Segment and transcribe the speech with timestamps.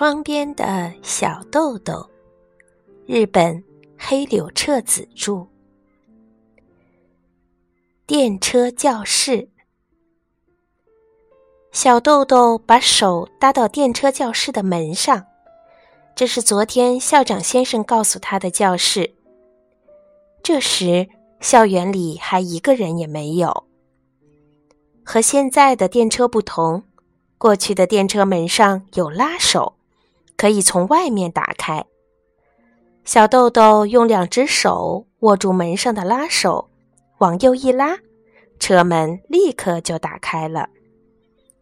[0.00, 2.08] 窗边的小豆豆，
[3.04, 3.62] 日本
[3.98, 5.46] 黑柳彻子著。
[8.06, 9.50] 电车教室，
[11.70, 15.26] 小豆豆把手搭到电车教室的门上，
[16.14, 19.14] 这是昨天校长先生告诉他的教室。
[20.42, 23.64] 这时，校园里还一个人也没有。
[25.04, 26.84] 和现在的电车不同。
[27.36, 29.76] 过去的电车门上有拉手，
[30.40, 31.84] 可以从外面打开。
[33.04, 36.70] 小豆豆用两只手握住门上的拉手，
[37.18, 37.98] 往右一拉，
[38.58, 40.70] 车门立刻就打开了。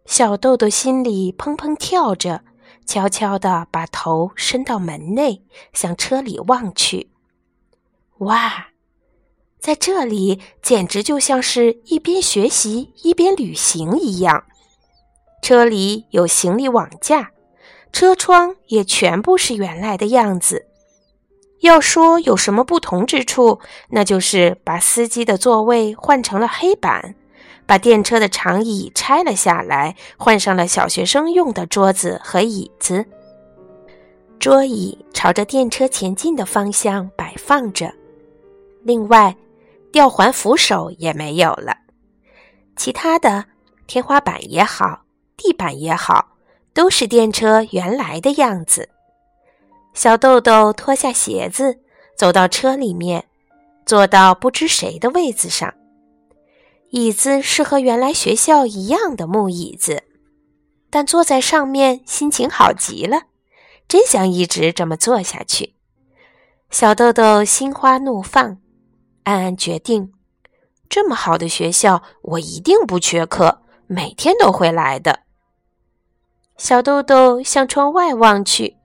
[0.06, 2.44] 小豆豆心里砰砰跳着，
[2.86, 5.42] 悄悄地把头伸到门内，
[5.72, 7.10] 向车里望去。
[8.18, 8.68] 哇，
[9.58, 14.44] 在这里简直就像是一边学习一边旅行一样。
[15.42, 17.32] 车里有行李网架，
[17.92, 20.66] 车窗也全部是原来的样子。
[21.60, 23.58] 要说有什么不同之处，
[23.88, 27.16] 那就是把司机的座位换成了黑板，
[27.66, 33.04] 把电车的长椅拆了下来，换上了小学生用的桌子和椅子。
[34.38, 37.92] 桌椅朝着电车前进的方向摆放着。
[38.84, 39.36] 另外，
[39.90, 41.76] 吊环扶手也没有了。
[42.76, 43.46] 其他的，
[43.88, 45.00] 天花板也好。
[45.36, 46.36] 地板也好，
[46.78, 48.90] 都是电车原来的样子。
[49.94, 51.80] 小豆豆脱下鞋子，
[52.16, 53.24] 走到车里面，
[53.84, 55.74] 坐到不知谁的位子上。
[56.90, 60.04] 椅子是和原来学校一样的木椅子，
[60.88, 63.22] 但坐在上面心情好极了，
[63.88, 65.74] 真想一直这么坐下去。
[66.70, 68.58] 小豆豆心花怒放，
[69.24, 70.12] 暗暗决定：
[70.88, 75.24] 这么好的学校，我一定不缺课，每天都会来的。
[76.58, 78.76] 小豆豆向窗外望去，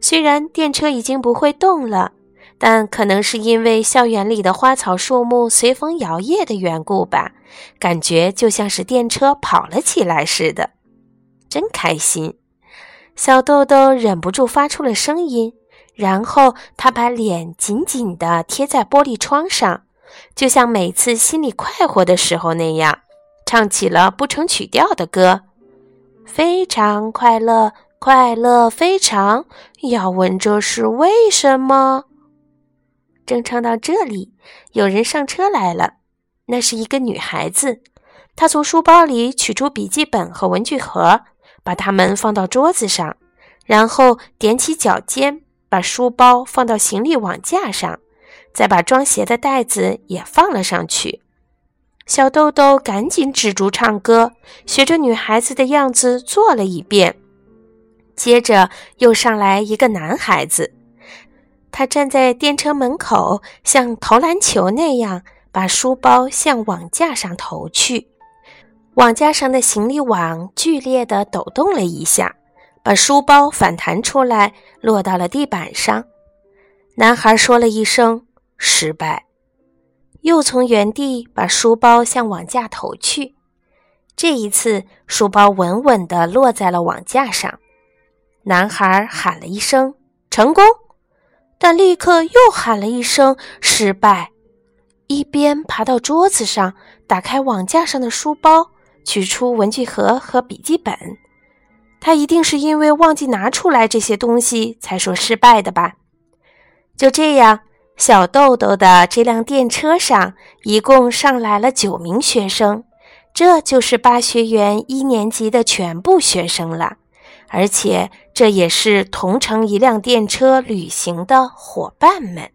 [0.00, 2.12] 虽然电车已经不会动了，
[2.58, 7.32] 但可能是因为校园里的花草树木随风摇曳的缘故吧，
[7.78, 10.70] 感觉就像是电车跑了起来似的，
[11.50, 12.38] 真开心。
[13.14, 15.52] 小豆豆忍不住发出了声音，
[15.94, 19.82] 然后他把脸紧紧地贴在玻璃窗上，
[20.34, 23.00] 就像每次心里快活的时候那样，
[23.44, 25.42] 唱起了不成曲调的歌。
[26.26, 29.46] 非常快乐，快乐非常。
[29.90, 32.04] 要问这是为什么？
[33.26, 34.32] 正唱到这里，
[34.72, 35.94] 有人上车来了。
[36.46, 37.80] 那是一个女孩子，
[38.34, 41.20] 她从书包里取出笔记本和文具盒，
[41.62, 43.16] 把它们放到桌子上，
[43.64, 48.00] 然后踮起脚尖，把书包放到行李网架上，
[48.52, 51.22] 再把装鞋的袋子也放了上去。
[52.10, 54.32] 小豆豆赶紧止住唱歌，
[54.66, 57.14] 学着女孩子的样子做了一遍。
[58.16, 60.72] 接着又上来一个男孩子，
[61.70, 65.22] 他站在电车门口，像投篮球那样
[65.52, 68.08] 把书包向网架上投去。
[68.94, 72.34] 网架上的行李网剧烈地抖动了一下，
[72.82, 76.04] 把书包反弹出来，落到了地板上。
[76.96, 78.26] 男孩说了一声
[78.58, 79.26] “失败”。
[80.22, 83.34] 又从原地把书包向网架投去，
[84.14, 87.58] 这一次书包稳稳地落在了网架上。
[88.44, 89.94] 男孩喊了一声
[90.30, 90.64] “成功”，
[91.58, 94.30] 但立刻又喊了一声“失败”。
[95.08, 96.74] 一边爬到桌子上，
[97.06, 98.70] 打开网架上的书包，
[99.04, 100.94] 取出文具盒和笔记本。
[102.00, 105.94] 他一定是因为忘记拿出来这些东西才说失败的吧？
[106.96, 107.60] 就这样。
[108.00, 112.84] 小豆豆的这辆电车上一共上来了九名学生，
[113.34, 116.96] 这就是八学园一年级的全部学生了，
[117.48, 122.50] 而且这也是同乘一辆电车旅行的伙伴们。